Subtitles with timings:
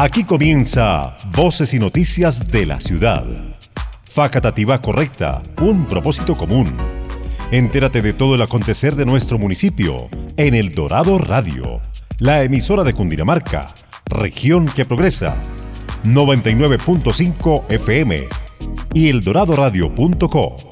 [0.00, 3.24] Aquí comienza Voces y Noticias de la Ciudad.
[4.04, 6.72] Facatativa correcta, un propósito común.
[7.50, 11.80] Entérate de todo el acontecer de nuestro municipio en El Dorado Radio,
[12.20, 13.74] la emisora de Cundinamarca,
[14.04, 15.34] región que progresa.
[16.04, 18.28] 99.5 FM
[18.94, 20.67] y eldoradoradio.co.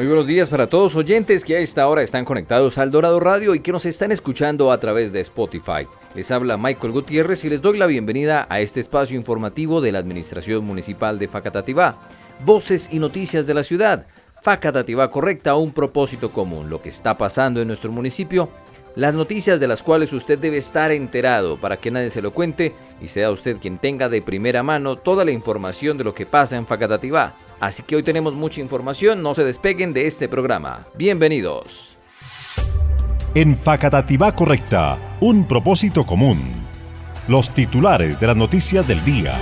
[0.00, 3.54] Muy buenos días para todos oyentes que a esta hora están conectados al Dorado Radio
[3.54, 5.86] y que nos están escuchando a través de Spotify.
[6.14, 9.98] Les habla Michael Gutiérrez y les doy la bienvenida a este espacio informativo de la
[9.98, 11.98] Administración Municipal de Facatativá.
[12.46, 14.06] Voces y noticias de la ciudad.
[14.42, 18.48] Facatativá correcta, un propósito común, lo que está pasando en nuestro municipio,
[18.96, 22.72] las noticias de las cuales usted debe estar enterado para que nadie se lo cuente
[23.02, 26.56] y sea usted quien tenga de primera mano toda la información de lo que pasa
[26.56, 27.34] en Facatativá.
[27.60, 30.86] Así que hoy tenemos mucha información, no se despeguen de este programa.
[30.96, 31.94] Bienvenidos.
[33.34, 36.40] En Facatativá Correcta, un propósito común.
[37.28, 39.38] Los titulares de las noticias del día.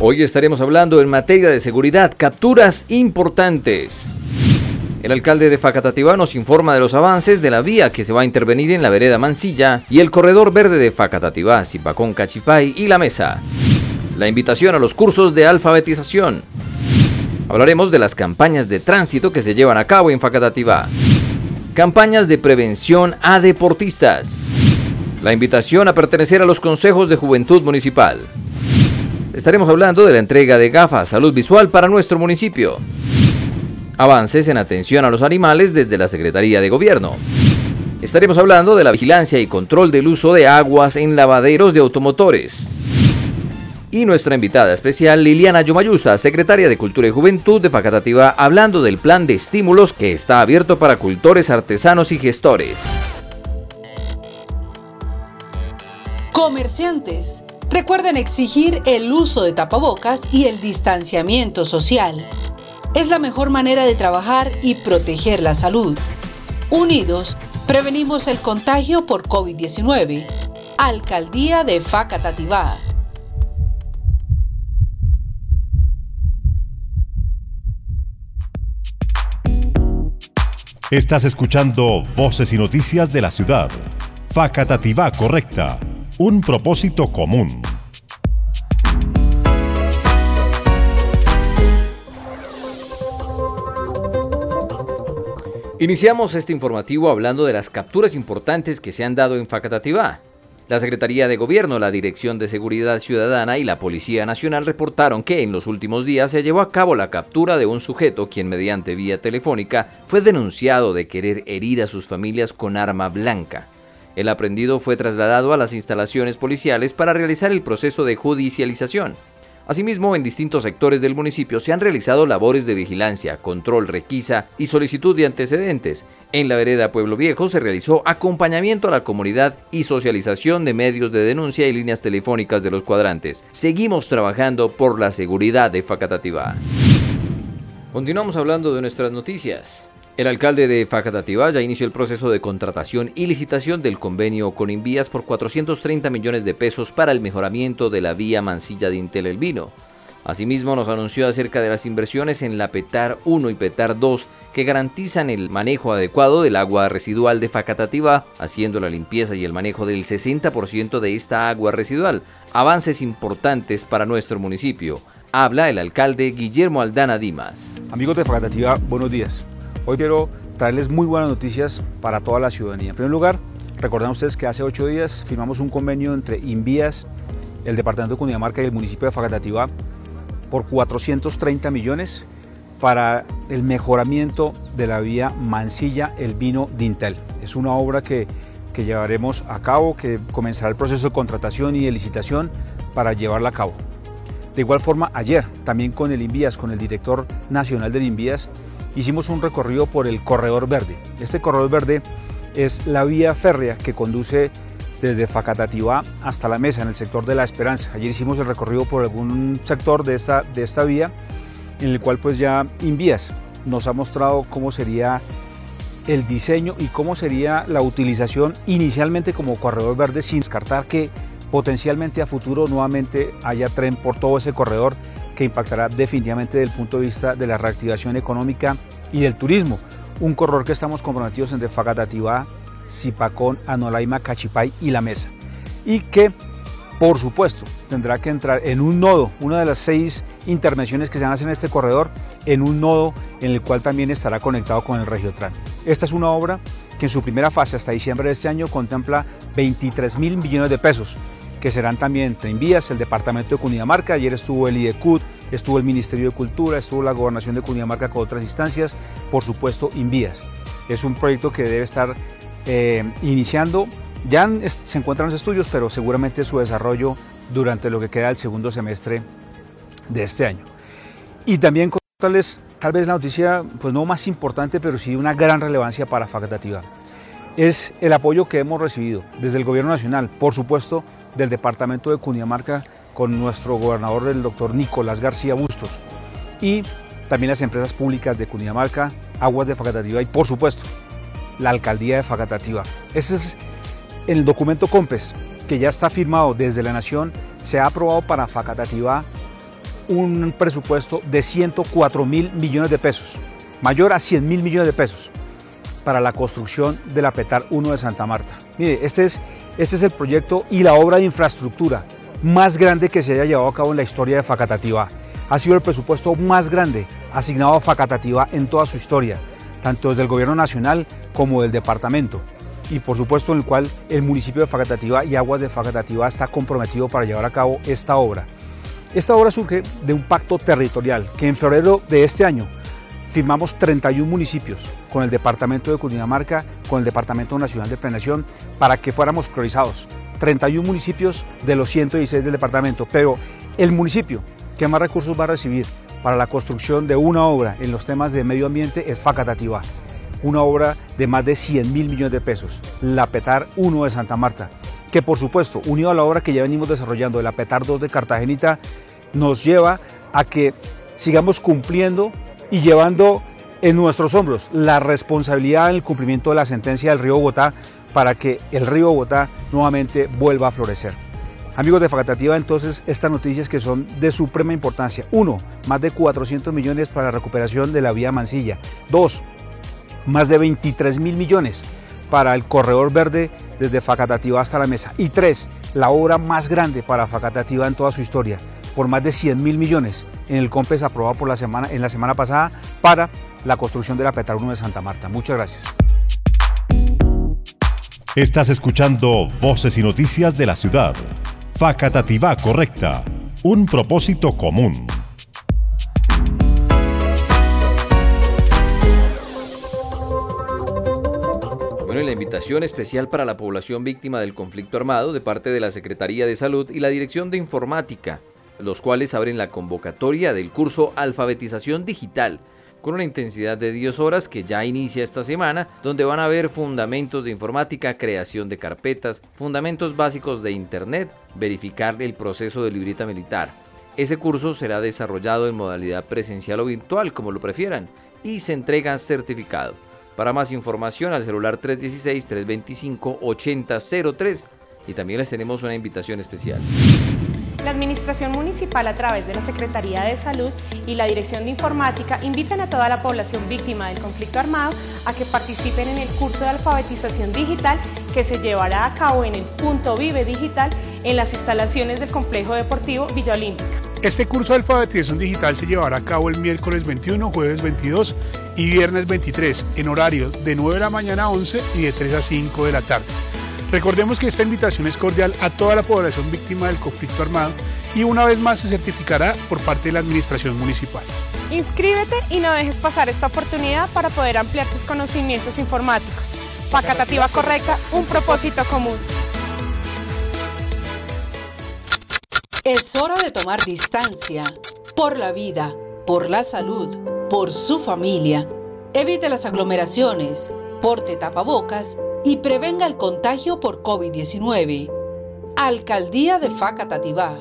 [0.00, 4.04] Hoy estaremos hablando en materia de seguridad, capturas importantes.
[5.02, 8.20] El alcalde de Facatativá nos informa de los avances de la vía que se va
[8.20, 12.86] a intervenir en la vereda Mansilla y el corredor verde de Facatativá, Zipacón Cachipay y
[12.86, 13.40] La Mesa.
[14.16, 16.44] La invitación a los cursos de alfabetización.
[17.48, 20.88] Hablaremos de las campañas de tránsito que se llevan a cabo en Facatativá.
[21.74, 24.30] Campañas de prevención a deportistas.
[25.20, 28.20] La invitación a pertenecer a los consejos de juventud municipal.
[29.34, 32.78] Estaremos hablando de la entrega de gafas salud visual para nuestro municipio
[34.02, 37.16] avances en atención a los animales desde la Secretaría de Gobierno.
[38.02, 42.66] Estaremos hablando de la vigilancia y control del uso de aguas en lavaderos de automotores.
[43.92, 48.98] Y nuestra invitada especial, Liliana Yomayusa, secretaria de Cultura y Juventud de Facatativa, hablando del
[48.98, 52.80] plan de estímulos que está abierto para cultores, artesanos y gestores.
[56.32, 62.26] Comerciantes, recuerden exigir el uso de tapabocas y el distanciamiento social
[62.94, 65.98] es la mejor manera de trabajar y proteger la salud.
[66.70, 67.36] Unidos,
[67.66, 70.26] prevenimos el contagio por COVID-19.
[70.78, 72.78] Alcaldía de Facatativá.
[80.90, 83.70] Estás escuchando Voces y Noticias de la Ciudad.
[84.28, 85.80] Facatativá Correcta.
[86.18, 87.62] Un propósito común.
[95.82, 100.20] Iniciamos este informativo hablando de las capturas importantes que se han dado en Facatativá.
[100.68, 105.42] La Secretaría de Gobierno, la Dirección de Seguridad Ciudadana y la Policía Nacional reportaron que
[105.42, 108.94] en los últimos días se llevó a cabo la captura de un sujeto quien mediante
[108.94, 113.66] vía telefónica fue denunciado de querer herir a sus familias con arma blanca.
[114.14, 119.16] El aprendido fue trasladado a las instalaciones policiales para realizar el proceso de judicialización.
[119.66, 124.66] Asimismo, en distintos sectores del municipio se han realizado labores de vigilancia, control, requisa y
[124.66, 126.04] solicitud de antecedentes.
[126.32, 131.12] En la vereda Pueblo Viejo se realizó acompañamiento a la comunidad y socialización de medios
[131.12, 133.44] de denuncia y líneas telefónicas de los cuadrantes.
[133.52, 136.56] Seguimos trabajando por la seguridad de Facatativá.
[137.92, 139.91] Continuamos hablando de nuestras noticias.
[140.18, 144.68] El alcalde de Facatativá ya inició el proceso de contratación y licitación del convenio con
[144.68, 149.26] Invías por 430 millones de pesos para el mejoramiento de la vía Mansilla de Intel
[149.26, 149.70] El Vino.
[150.24, 154.64] Asimismo, nos anunció acerca de las inversiones en la PETAR 1 y PETAR 2 que
[154.64, 159.86] garantizan el manejo adecuado del agua residual de Facatativá, haciendo la limpieza y el manejo
[159.86, 162.22] del 60% de esta agua residual.
[162.52, 165.00] Avances importantes para nuestro municipio.
[165.32, 167.72] Habla el alcalde Guillermo Aldana Dimas.
[167.90, 169.42] Amigos de Facatativá, buenos días.
[169.84, 170.28] Hoy quiero
[170.58, 172.90] traerles muy buenas noticias para toda la ciudadanía.
[172.90, 173.40] En primer lugar,
[173.78, 177.08] recordan ustedes que hace ocho días firmamos un convenio entre Invías,
[177.64, 179.68] el Departamento de Cundinamarca y el municipio de Facatativá
[180.52, 182.26] por 430 millones
[182.80, 187.16] para el mejoramiento de la vía Mansilla El Vino Dintel.
[187.42, 188.28] Es una obra que,
[188.72, 192.52] que llevaremos a cabo, que comenzará el proceso de contratación y de licitación
[192.94, 193.72] para llevarla a cabo.
[194.54, 198.48] De igual forma, ayer también con el Invías, con el director nacional del Invías,
[198.96, 200.96] hicimos un recorrido por el Corredor Verde.
[201.20, 202.02] Este Corredor Verde
[202.54, 204.50] es la vía férrea que conduce
[205.00, 207.90] desde Facatativá hasta la mesa en el sector de la Esperanza.
[207.94, 211.10] Ayer hicimos el recorrido por algún sector de esta, de esta vía
[211.80, 213.32] en el cual pues ya Invías
[213.66, 215.20] nos ha mostrado cómo sería
[216.06, 221.10] el diseño y cómo sería la utilización inicialmente como corredor verde sin descartar que
[221.50, 224.94] potencialmente a futuro nuevamente haya tren por todo ese corredor
[225.34, 228.76] que impactará definitivamente desde el punto de vista de la reactivación económica
[229.12, 229.78] y del turismo.
[230.20, 232.46] Un corredor que estamos comprometidos entre Facatativá,
[232.90, 235.28] Zipacón, Anolaima, Cachipay y La Mesa.
[235.84, 236.32] Y que,
[236.98, 241.24] por supuesto, tendrá que entrar en un nodo, una de las seis intervenciones que se
[241.24, 242.10] hacer en este corredor,
[242.46, 245.52] en un nodo en el cual también estará conectado con el Regiotran.
[245.84, 246.60] Esta es una obra
[246.98, 249.24] que en su primera fase hasta diciembre de este año contempla
[249.56, 251.16] 23 mil millones de pesos,
[251.62, 255.20] que serán también Trinvías, el departamento de Cundinamarca, ayer estuvo el IDECUD,
[255.52, 258.96] estuvo el Ministerio de Cultura, estuvo la Gobernación de Cundinamarca con otras instancias,
[259.30, 260.42] por supuesto Invías.
[260.88, 262.16] Es un proyecto que debe estar
[262.66, 263.86] eh, iniciando,
[264.28, 267.16] ya se encuentran los estudios, pero seguramente su desarrollo
[267.54, 269.22] durante lo que queda del segundo semestre
[270.08, 270.64] de este año.
[271.46, 275.60] Y también contarles tal vez la noticia, pues no más importante, pero sí una gran
[275.60, 276.82] relevancia para Facatativa.
[277.56, 281.04] Es el apoyo que hemos recibido desde el Gobierno Nacional, por supuesto,
[281.34, 285.90] del Departamento de Cundinamarca con nuestro gobernador, el doctor Nicolás García Bustos,
[286.60, 286.82] y
[287.28, 290.82] también las empresas públicas de Cundinamarca, Aguas de Facatativa y, por supuesto,
[291.58, 292.82] la Alcaldía de Facatativa.
[293.14, 293.56] Ese es
[294.26, 295.34] el documento COMPES,
[295.68, 299.24] que ya está firmado desde la Nación, se ha aprobado para Facatativa
[300.08, 303.34] un presupuesto de 104 mil millones de pesos,
[303.80, 305.30] mayor a 100 mil millones de pesos,
[306.04, 308.58] para la construcción de la PETAR 1 de Santa Marta.
[308.78, 309.40] Mire, este es,
[309.78, 312.04] este es el proyecto y la obra de infraestructura
[312.42, 315.08] más grande que se haya llevado a cabo en la historia de Facatativá.
[315.48, 319.38] Ha sido el presupuesto más grande asignado a Facatativá en toda su historia,
[319.82, 322.40] tanto desde el gobierno nacional como del departamento
[322.90, 326.46] y por supuesto en el cual el municipio de Facatativá y Aguas de Facatativá está
[326.48, 328.46] comprometido para llevar a cabo esta obra.
[329.14, 332.66] Esta obra surge de un pacto territorial que en febrero de este año
[333.30, 338.44] firmamos 31 municipios con el Departamento de Cundinamarca, con el Departamento Nacional de Planeación,
[338.78, 340.06] para que fuéramos priorizados.
[340.38, 343.36] 31 municipios de los 116 del departamento, pero
[343.78, 344.42] el municipio
[344.76, 345.86] que más recursos va a recibir
[346.22, 349.82] para la construcción de una obra en los temas de medio ambiente es Facatativá,
[350.42, 354.36] una obra de más de 100 mil millones de pesos, la PETAR 1 de Santa
[354.36, 354.70] Marta,
[355.12, 358.00] que por supuesto, unido a la obra que ya venimos desarrollando de la PETAR 2
[358.00, 358.78] de Cartagenita,
[359.34, 360.00] nos lleva
[360.32, 360.74] a que
[361.16, 362.32] sigamos cumpliendo
[362.70, 363.42] y llevando
[363.82, 367.74] en nuestros hombros la responsabilidad en el cumplimiento de la sentencia del río Bogotá
[368.14, 371.12] para que el río Bogotá nuevamente vuelva a florecer.
[371.74, 375.26] Amigos de Facatativa, entonces estas noticias que son de suprema importancia.
[375.30, 375.56] Uno,
[375.88, 378.78] más de 400 millones para la recuperación de la vía Mansilla.
[379.08, 379.42] Dos,
[380.26, 381.82] más de 23 mil millones
[382.30, 385.12] para el corredor verde desde Facatativa hasta la mesa.
[385.16, 388.58] Y tres, la obra más grande para Facatativa en toda su historia,
[388.94, 392.10] por más de 100 mil millones en el COMPES aprobado por la semana, en la
[392.10, 393.30] semana pasada para
[393.64, 395.28] la construcción de la Petar 1 de Santa Marta.
[395.28, 395.94] Muchas gracias.
[398.34, 401.14] Estás escuchando Voces y Noticias de la Ciudad.
[401.74, 403.24] Facatativa Correcta.
[403.62, 405.06] Un propósito común.
[412.06, 415.90] Bueno, la invitación especial para la población víctima del conflicto armado de parte de la
[415.90, 418.40] Secretaría de Salud y la Dirección de Informática,
[418.78, 422.60] los cuales abren la convocatoria del curso Alfabetización Digital,
[423.02, 426.70] con una intensidad de 10 horas que ya inicia esta semana, donde van a ver
[426.70, 433.26] fundamentos de informática, creación de carpetas, fundamentos básicos de Internet, verificar el proceso de libreta
[433.26, 433.70] militar.
[434.16, 438.08] Ese curso será desarrollado en modalidad presencial o virtual, como lo prefieran,
[438.42, 439.94] y se entrega certificado.
[440.36, 444.64] Para más información al celular 316-325-8003
[445.06, 446.80] y también les tenemos una invitación especial.
[447.84, 450.70] La Administración Municipal a través de la Secretaría de Salud
[451.06, 455.32] y la Dirección de Informática invitan a toda la población víctima del conflicto armado a
[455.32, 457.98] que participen en el curso de alfabetización digital
[458.32, 460.90] que se llevará a cabo en el punto Vive Digital
[461.24, 463.84] en las instalaciones del Complejo Deportivo Villa Olímpica.
[464.22, 468.36] Este curso de alfabetización digital se llevará a cabo el miércoles 21, jueves 22
[468.76, 472.34] y viernes 23 en horario de 9 de la mañana a 11 y de 3
[472.34, 473.26] a 5 de la tarde.
[473.92, 477.72] Recordemos que esta invitación es cordial a toda la población víctima del conflicto armado
[478.14, 481.22] y una vez más se certificará por parte de la Administración Municipal.
[481.70, 486.44] Inscríbete y no dejes pasar esta oportunidad para poder ampliar tus conocimientos informáticos.
[486.90, 489.18] Facatativa correcta, un propósito común.
[492.84, 494.64] Es hora de tomar distancia
[495.14, 495.94] por la vida,
[496.26, 497.14] por la salud,
[497.50, 498.66] por su familia.
[499.12, 500.70] Evite las aglomeraciones,
[501.02, 505.10] porte tapabocas y prevenga el contagio por COVID-19.
[505.76, 507.58] Alcaldía de Facatativá.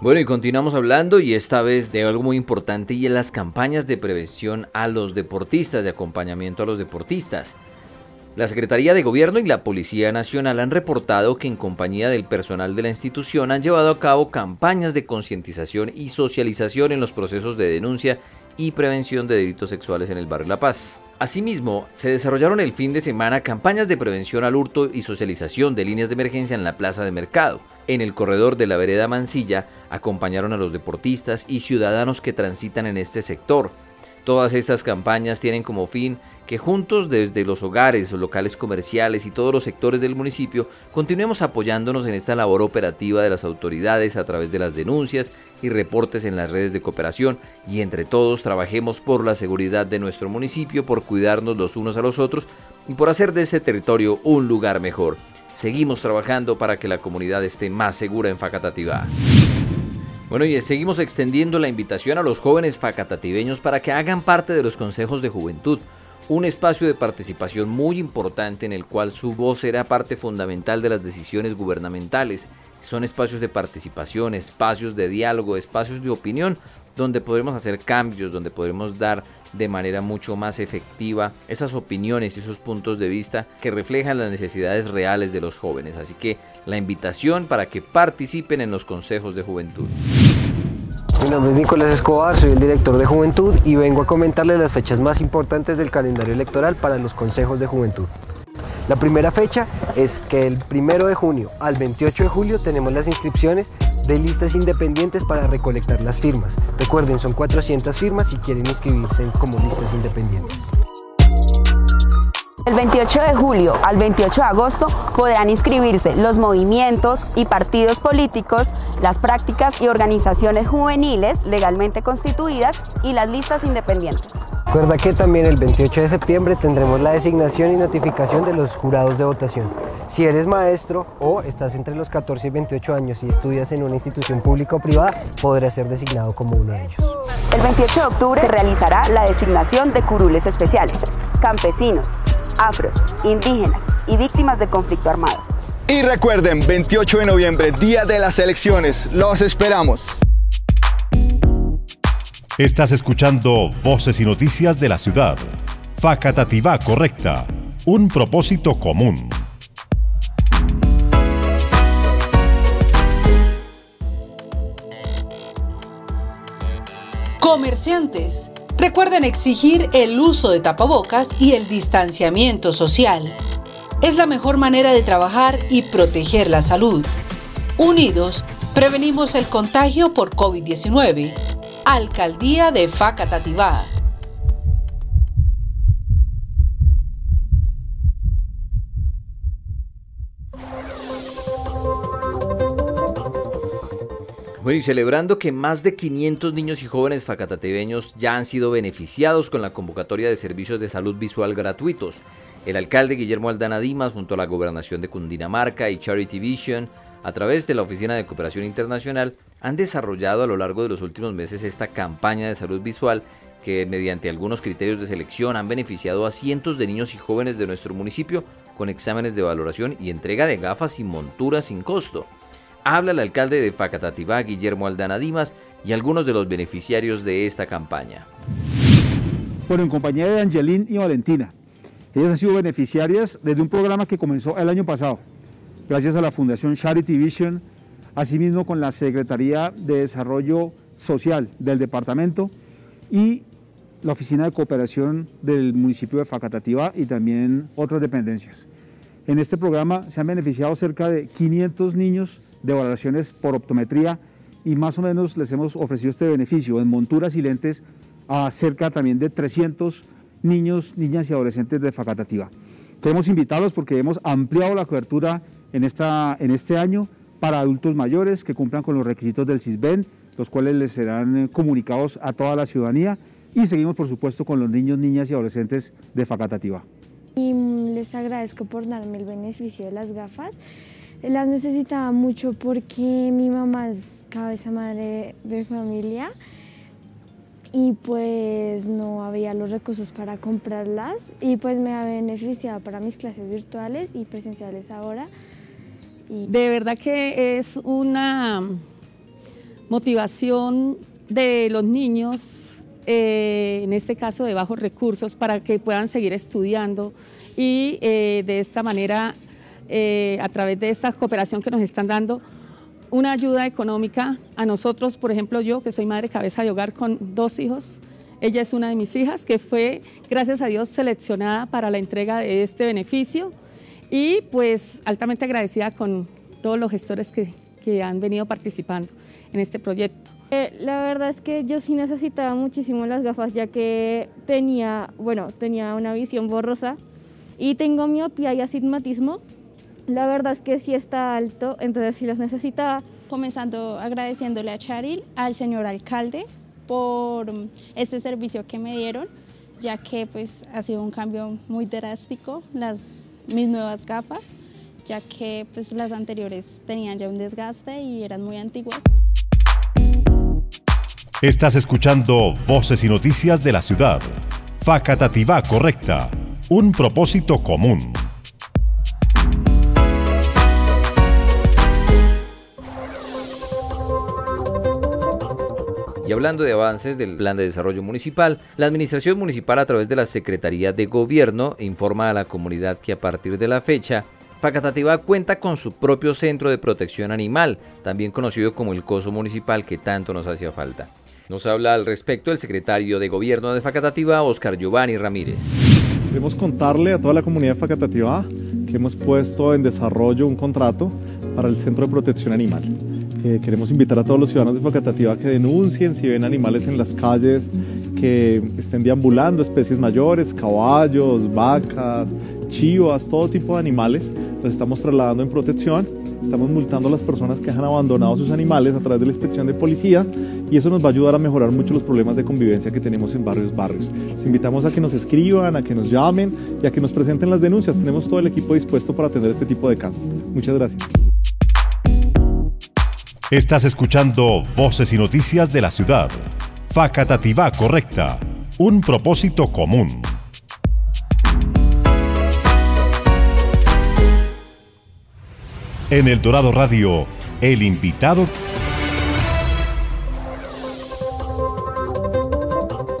[0.00, 3.88] Bueno, y continuamos hablando y esta vez de algo muy importante y en las campañas
[3.88, 7.56] de prevención a los deportistas, de acompañamiento a los deportistas.
[8.36, 12.76] La Secretaría de Gobierno y la Policía Nacional han reportado que en compañía del personal
[12.76, 17.56] de la institución han llevado a cabo campañas de concientización y socialización en los procesos
[17.56, 18.18] de denuncia
[18.58, 21.00] y prevención de delitos sexuales en el barrio La Paz.
[21.18, 25.86] Asimismo, se desarrollaron el fin de semana campañas de prevención al hurto y socialización de
[25.86, 27.62] líneas de emergencia en la plaza de mercado.
[27.86, 32.84] En el corredor de la vereda Mansilla acompañaron a los deportistas y ciudadanos que transitan
[32.84, 33.70] en este sector.
[34.24, 39.30] Todas estas campañas tienen como fin que juntos desde los hogares, los locales comerciales y
[39.30, 44.24] todos los sectores del municipio continuemos apoyándonos en esta labor operativa de las autoridades a
[44.24, 45.30] través de las denuncias
[45.62, 47.38] y reportes en las redes de cooperación
[47.68, 52.02] y entre todos trabajemos por la seguridad de nuestro municipio, por cuidarnos los unos a
[52.02, 52.46] los otros
[52.88, 55.16] y por hacer de este territorio un lugar mejor.
[55.56, 59.06] Seguimos trabajando para que la comunidad esté más segura en Facatativá.
[60.28, 64.62] Bueno, y seguimos extendiendo la invitación a los jóvenes facatativeños para que hagan parte de
[64.62, 65.78] los consejos de juventud
[66.28, 70.88] un espacio de participación muy importante en el cual su voz será parte fundamental de
[70.88, 72.44] las decisiones gubernamentales.
[72.80, 76.58] Son espacios de participación, espacios de diálogo, espacios de opinión,
[76.96, 82.40] donde podremos hacer cambios, donde podremos dar de manera mucho más efectiva esas opiniones y
[82.40, 85.96] esos puntos de vista que reflejan las necesidades reales de los jóvenes.
[85.96, 89.86] Así que la invitación para que participen en los consejos de juventud.
[91.22, 94.72] Mi nombre es Nicolás Escobar, soy el director de Juventud y vengo a comentarles las
[94.72, 98.04] fechas más importantes del calendario electoral para los consejos de juventud.
[98.88, 103.08] La primera fecha es que el 1 de junio al 28 de julio tenemos las
[103.08, 103.70] inscripciones
[104.06, 106.54] de listas independientes para recolectar las firmas.
[106.78, 110.58] Recuerden, son 400 firmas si quieren inscribirse como listas independientes.
[112.66, 118.72] El 28 de julio al 28 de agosto podrán inscribirse los movimientos y partidos políticos,
[119.00, 124.26] las prácticas y organizaciones juveniles legalmente constituidas y las listas independientes.
[124.64, 129.16] Recuerda que también el 28 de septiembre tendremos la designación y notificación de los jurados
[129.16, 129.70] de votación.
[130.08, 133.94] Si eres maestro o estás entre los 14 y 28 años y estudias en una
[133.94, 136.96] institución pública o privada, podrás ser designado como uno de ellos.
[137.54, 140.98] El 28 de octubre se realizará la designación de curules especiales,
[141.40, 142.08] campesinos,
[142.58, 142.94] afros,
[143.24, 145.42] indígenas y víctimas de conflicto armado.
[145.88, 150.04] Y recuerden, 28 de noviembre, día de las elecciones, los esperamos.
[152.58, 155.36] Estás escuchando Voces y Noticias de la Ciudad.
[155.98, 157.46] Facatativá Correcta.
[157.84, 159.28] Un propósito común.
[167.38, 168.50] Comerciantes.
[168.78, 173.34] Recuerden exigir el uso de tapabocas y el distanciamiento social.
[174.02, 177.04] Es la mejor manera de trabajar y proteger la salud.
[177.78, 181.32] Unidos, prevenimos el contagio por COVID-19.
[181.86, 183.86] Alcaldía de Facatativá.
[194.66, 199.48] Bueno, y celebrando que más de 500 niños y jóvenes facatatebeños ya han sido beneficiados
[199.48, 202.16] con la convocatoria de servicios de salud visual gratuitos,
[202.64, 206.88] el alcalde Guillermo Aldana Dimas, junto a la gobernación de Cundinamarca y Charity Vision,
[207.22, 211.00] a través de la Oficina de Cooperación Internacional, han desarrollado a lo largo de los
[211.00, 213.22] últimos meses esta campaña de salud visual
[213.64, 217.68] que mediante algunos criterios de selección han beneficiado a cientos de niños y jóvenes de
[217.68, 218.42] nuestro municipio
[218.76, 222.26] con exámenes de valoración y entrega de gafas y monturas sin costo
[222.86, 225.52] habla el alcalde de Facatativá, Guillermo Aldana Dimas,
[225.84, 228.26] y algunos de los beneficiarios de esta campaña.
[229.68, 231.50] Bueno, en compañía de Angelín y Valentina.
[232.14, 235.18] Ellas han sido beneficiarias desde un programa que comenzó el año pasado,
[235.88, 237.60] gracias a la Fundación Charity Vision,
[238.14, 242.50] asimismo con la Secretaría de Desarrollo Social del departamento
[243.10, 243.42] y
[244.02, 248.68] la Oficina de Cooperación del municipio de Facatativá y también otras dependencias.
[249.26, 254.18] En este programa se han beneficiado cerca de 500 niños de valoraciones por optometría
[254.64, 257.82] y más o menos les hemos ofrecido este beneficio en monturas y lentes
[258.28, 260.02] a cerca también de 300
[260.42, 262.50] niños, niñas y adolescentes de Facatativa.
[263.00, 267.08] Queremos invitarlos porque hemos ampliado la cobertura en, esta, en este año
[267.40, 271.48] para adultos mayores que cumplan con los requisitos del CISBEN, los cuales les serán eh,
[271.48, 273.18] comunicados a toda la ciudadanía
[273.54, 276.84] y seguimos por supuesto con los niños, niñas y adolescentes de Facatativa.
[277.36, 280.50] Y mm, les agradezco por darme el beneficio de las gafas.
[281.28, 286.30] Las necesitaba mucho porque mi mamá es cabeza madre de familia
[287.72, 293.16] y pues no había los recursos para comprarlas y pues me ha beneficiado para mis
[293.16, 295.26] clases virtuales y presenciales ahora.
[296.28, 298.62] De verdad que es una
[299.88, 302.66] motivación de los niños
[303.06, 307.12] eh, en este caso de bajos recursos, para que puedan seguir estudiando
[307.56, 309.36] y eh, de esta manera,
[309.88, 312.40] eh, a través de esta cooperación que nos están dando,
[313.10, 317.34] una ayuda económica a nosotros, por ejemplo yo, que soy madre cabeza de hogar con
[317.34, 318.00] dos hijos,
[318.40, 322.38] ella es una de mis hijas que fue, gracias a Dios, seleccionada para la entrega
[322.38, 323.50] de este beneficio
[324.10, 326.28] y pues altamente agradecida con
[326.62, 329.08] todos los gestores que, que han venido participando
[329.52, 330.30] en este proyecto.
[330.50, 335.48] Eh, la verdad es que yo sí necesitaba muchísimo las gafas ya que tenía, bueno,
[335.50, 336.96] tenía una visión borrosa
[337.58, 339.40] y tengo miopía y astigmatismo.
[340.06, 343.02] La verdad es que sí está alto, entonces sí las necesitaba.
[343.28, 346.46] Comenzando agradeciéndole a Charil, al señor alcalde,
[346.86, 347.52] por
[347.96, 349.26] este servicio que me dieron,
[349.80, 354.42] ya que pues ha sido un cambio muy drástico las mis nuevas gafas,
[355.08, 359.00] ya que pues las anteriores tenían ya un desgaste y eran muy antiguas.
[361.42, 364.20] Estás escuchando Voces y Noticias de la Ciudad.
[364.80, 366.30] Facatativá correcta.
[366.68, 368.12] Un propósito común.
[376.26, 380.16] Y hablando de avances del Plan de Desarrollo Municipal, la Administración Municipal a través de
[380.16, 384.24] la Secretaría de Gobierno informa a la comunidad que a partir de la fecha,
[384.60, 389.84] Facatativá cuenta con su propio centro de protección animal, también conocido como el COSO Municipal
[389.84, 391.10] que tanto nos hacía falta.
[391.48, 395.58] Nos habla al respecto el secretario de Gobierno de Facatativá, Oscar Giovanni Ramírez.
[396.28, 398.44] Queremos contarle a toda la comunidad de Facatativá
[398.88, 401.12] que hemos puesto en desarrollo un contrato
[401.54, 402.82] para el Centro de Protección Animal.
[403.62, 407.12] Queremos invitar a todos los ciudadanos de Facatativá que denuncien si ven animales en las
[407.12, 407.68] calles
[408.18, 412.28] que estén deambulando, especies mayores, caballos, vacas,
[412.68, 414.30] chivas, todo tipo de animales.
[414.62, 416.06] Los estamos trasladando en protección
[416.42, 419.66] Estamos multando a las personas que han abandonado sus animales a través de la inspección
[419.66, 420.24] de policía
[420.70, 423.34] y eso nos va a ayudar a mejorar mucho los problemas de convivencia que tenemos
[423.34, 424.08] en varios barrios.
[424.36, 427.50] Les invitamos a que nos escriban, a que nos llamen y a que nos presenten
[427.50, 427.96] las denuncias.
[427.96, 430.20] Tenemos todo el equipo dispuesto para atender este tipo de casos.
[430.54, 431.25] Muchas gracias.
[433.48, 436.28] Estás escuchando Voces y Noticias de la Ciudad.
[436.92, 438.40] Facatativá correcta.
[438.76, 440.20] Un propósito común.
[446.10, 447.28] En El Dorado Radio,
[447.60, 448.48] el invitado.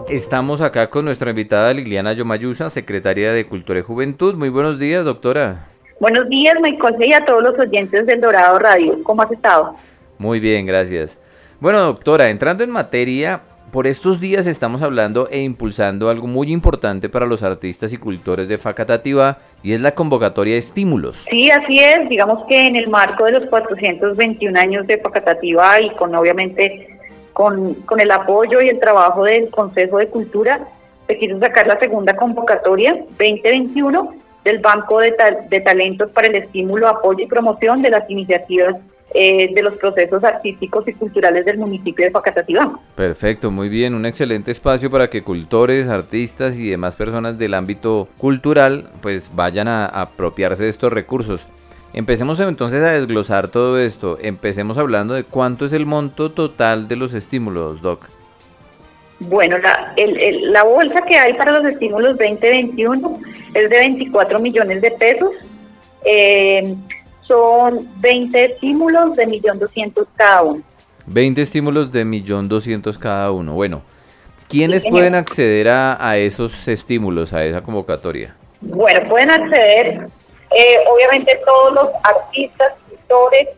[0.08, 4.34] Estamos acá con nuestra invitada Liliana Yomayusa, secretaria de Cultura y Juventud.
[4.34, 5.68] Muy buenos días, doctora.
[6.00, 9.04] Buenos días, Michael, y a todos los oyentes del Dorado Radio.
[9.04, 9.76] ¿Cómo has estado?
[10.18, 11.18] Muy bien, gracias.
[11.60, 13.40] Bueno, doctora, entrando en materia,
[13.72, 18.48] por estos días estamos hablando e impulsando algo muy importante para los artistas y cultores
[18.48, 21.24] de Facatativa y es la convocatoria de estímulos.
[21.28, 22.08] Sí, así es.
[22.08, 26.88] Digamos que en el marco de los 421 años de Facatativa y con obviamente
[27.32, 30.60] con, con el apoyo y el trabajo del Consejo de Cultura,
[31.06, 35.14] se quiso sacar la segunda convocatoria 2021 del Banco de,
[35.50, 38.76] de Talentos para el Estímulo, Apoyo y Promoción de las Iniciativas
[39.18, 42.78] eh, de los procesos artísticos y culturales del municipio de Facatativá.
[42.94, 48.08] Perfecto, muy bien, un excelente espacio para que cultores, artistas y demás personas del ámbito
[48.18, 51.46] cultural pues vayan a, apropiarse de estos recursos.
[51.94, 54.18] Empecemos entonces a desglosar todo esto.
[54.20, 58.10] Empecemos hablando de cuánto es el monto total de los estímulos, Doc.
[59.20, 63.18] Bueno, la, la bolsa que hay para los estímulos 2021
[63.54, 65.30] es de 24 millones de pesos.
[66.04, 66.74] Eh,
[67.26, 70.62] son 20 estímulos de millón doscientos cada uno.
[71.06, 73.54] 20 estímulos de millón doscientos cada uno.
[73.54, 73.82] Bueno,
[74.48, 78.34] ¿quiénes pueden acceder a, esos estímulos, a esa convocatoria?
[78.60, 80.08] Bueno, pueden acceder
[80.50, 83.48] eh, obviamente todos los artistas, escritores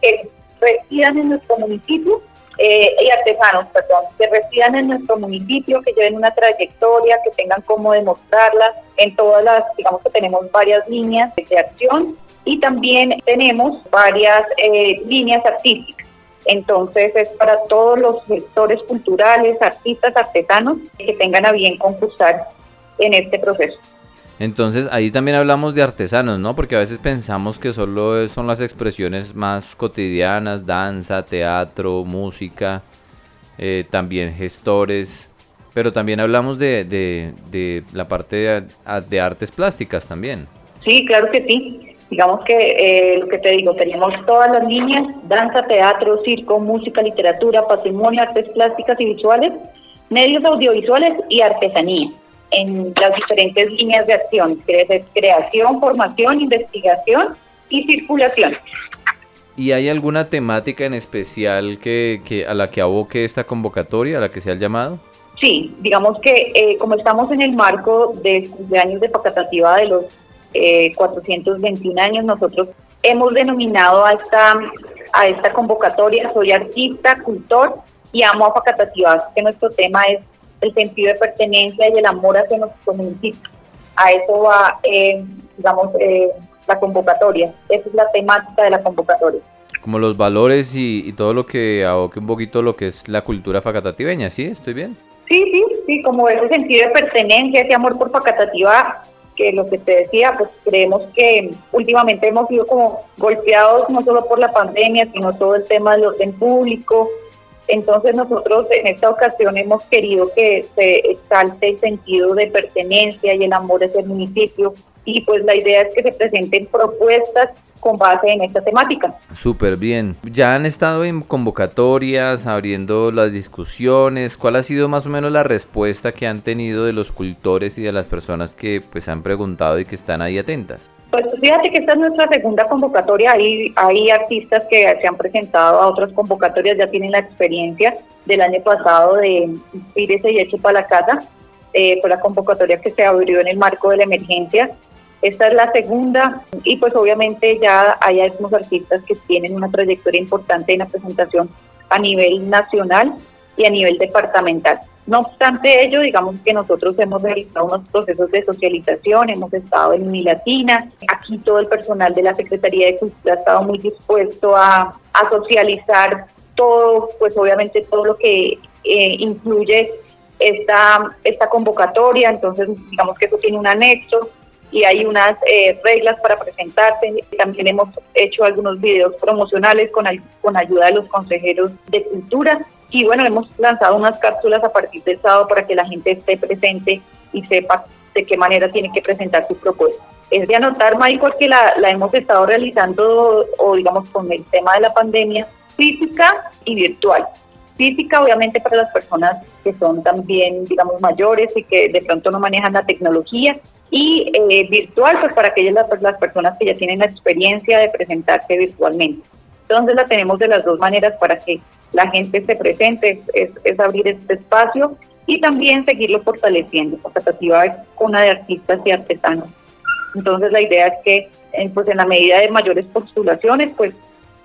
[0.00, 0.28] que
[0.60, 2.22] residan en nuestro municipio
[2.58, 7.62] eh, y artesanos, perdón, que residan en nuestro municipio, que lleven una trayectoria, que tengan
[7.62, 13.78] cómo demostrarla en todas las, digamos que tenemos varias líneas de acción y también tenemos
[13.90, 16.06] varias eh, líneas artísticas.
[16.44, 22.48] Entonces es para todos los sectores culturales, artistas, artesanos que tengan a bien concursar
[22.98, 23.78] en este proceso.
[24.38, 26.56] Entonces ahí también hablamos de artesanos, ¿no?
[26.56, 32.82] Porque a veces pensamos que solo son las expresiones más cotidianas, danza, teatro, música,
[33.56, 35.30] eh, también gestores,
[35.74, 38.64] pero también hablamos de, de, la parte de,
[39.08, 40.48] de artes plásticas también.
[40.84, 41.91] Sí, claro que sí.
[42.12, 47.00] Digamos que eh, lo que te digo, tenemos todas las líneas, danza, teatro, circo, música,
[47.00, 49.54] literatura, patrimonio, artes plásticas y visuales,
[50.10, 52.10] medios audiovisuales y artesanía
[52.50, 57.28] en las diferentes líneas de acción, que es creación, formación, investigación
[57.70, 58.58] y circulación.
[59.56, 64.20] ¿Y hay alguna temática en especial que, que a la que aboque esta convocatoria, a
[64.20, 64.98] la que se ha llamado?
[65.40, 70.04] Sí, digamos que eh, como estamos en el marco de cumpleaños de Facatativa de los
[70.96, 72.68] 421 años, nosotros
[73.02, 74.60] hemos denominado a esta,
[75.12, 77.78] a esta convocatoria Soy artista, cultor
[78.12, 80.20] y amo a Facatativa, que nuestro tema es
[80.60, 83.50] el sentido de pertenencia y el amor hacia nuestro municipio.
[83.96, 85.24] A eso va, eh,
[85.56, 86.30] digamos, eh,
[86.66, 87.52] la convocatoria.
[87.68, 89.40] Esa es la temática de la convocatoria.
[89.80, 93.60] Como los valores y, todo lo que aboque un poquito lo que es la cultura
[93.60, 94.44] facatativeña, ¿sí?
[94.44, 94.96] ¿Estoy bien?
[95.28, 99.02] Sí, sí, sí, como ese sentido de pertenencia, ese amor por Facatativa,
[99.36, 104.26] que lo que te decía, pues creemos que últimamente hemos sido como golpeados no solo
[104.26, 107.08] por la pandemia, sino todo el tema del orden público,
[107.68, 113.44] entonces nosotros en esta ocasión hemos querido que se exalte el sentido de pertenencia y
[113.44, 117.50] el amor hacia el municipio y pues la idea es que se presenten propuestas
[117.82, 119.12] con base en esta temática.
[119.34, 120.14] Súper bien.
[120.22, 124.36] Ya han estado en convocatorias, abriendo las discusiones.
[124.36, 127.82] ¿Cuál ha sido más o menos la respuesta que han tenido de los cultores y
[127.82, 130.88] de las personas que pues han preguntado y que están ahí atentas?
[131.10, 133.32] Pues fíjate que esta es nuestra segunda convocatoria.
[133.32, 138.40] Hay, hay artistas que se han presentado a otras convocatorias, ya tienen la experiencia del
[138.40, 139.50] año pasado de
[139.94, 141.18] Pírese y Hecho para la Casa.
[141.74, 144.70] Eh, fue la convocatoria que se abrió en el marco de la emergencia.
[145.22, 150.20] Esta es la segunda y pues obviamente ya hay algunos artistas que tienen una trayectoria
[150.20, 151.48] importante en la presentación
[151.88, 153.14] a nivel nacional
[153.56, 154.80] y a nivel departamental.
[155.06, 160.08] No obstante ello, digamos que nosotros hemos realizado unos procesos de socialización, hemos estado en
[160.08, 164.98] Unilatina, aquí todo el personal de la Secretaría de Cultura ha estado muy dispuesto a,
[165.30, 169.92] socializar todo, pues obviamente todo lo que eh, incluye
[170.38, 174.30] esta, esta convocatoria, entonces digamos que eso tiene un anexo
[174.72, 177.24] y hay unas eh, reglas para presentarse.
[177.38, 180.06] También hemos hecho algunos videos promocionales con,
[180.40, 185.02] con ayuda de los consejeros de cultura y bueno, hemos lanzado unas cápsulas a partir
[185.04, 187.00] del sábado para que la gente esté presente
[187.32, 190.02] y sepa de qué manera tiene que presentar su propuesta.
[190.30, 194.74] Es de anotar, Michael, que la, la hemos estado realizando, o digamos, con el tema
[194.74, 197.26] de la pandemia, física y virtual.
[197.76, 202.40] Física, obviamente, para las personas que son también, digamos, mayores y que de pronto no
[202.40, 203.56] manejan la tecnología.
[203.90, 207.90] Y eh, virtual, pues para aquellas las, las personas que ya tienen la experiencia de
[207.90, 209.22] presentarse virtualmente.
[209.62, 211.60] Entonces la tenemos de las dos maneras para que
[211.92, 216.98] la gente se presente, es, abrir este espacio y también seguirlo fortaleciendo.
[217.04, 219.48] La tratativa es una de artistas y artesanos.
[220.14, 223.94] Entonces la idea es que eh, pues en la medida de mayores postulaciones, pues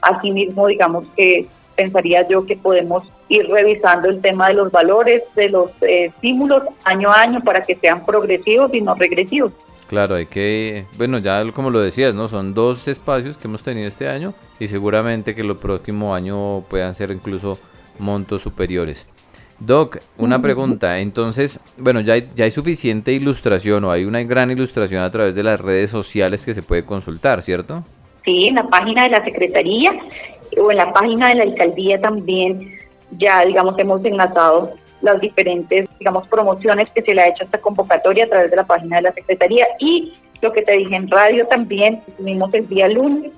[0.01, 5.49] asimismo digamos que pensaría yo que podemos ir revisando el tema de los valores, de
[5.49, 9.53] los eh, estímulos año a año para que sean progresivos y no regresivos.
[9.87, 12.27] Claro, hay que, bueno, ya como lo decías, ¿no?
[12.27, 16.93] Son dos espacios que hemos tenido este año y seguramente que el próximo año puedan
[16.93, 17.57] ser incluso
[17.99, 19.05] montos superiores.
[19.59, 20.99] Doc, una pregunta.
[20.99, 25.35] Entonces, bueno, ya hay, ya hay suficiente ilustración o hay una gran ilustración a través
[25.35, 27.83] de las redes sociales que se puede consultar, ¿cierto?
[28.23, 29.91] Sí, en la página de la Secretaría
[30.59, 32.77] o en la página de la Alcaldía también
[33.17, 38.25] ya, digamos, hemos enlazado las diferentes, digamos, promociones que se le ha hecho esta convocatoria
[38.25, 39.67] a través de la página de la Secretaría.
[39.79, 43.31] Y lo que te dije en radio también, tuvimos el día lunes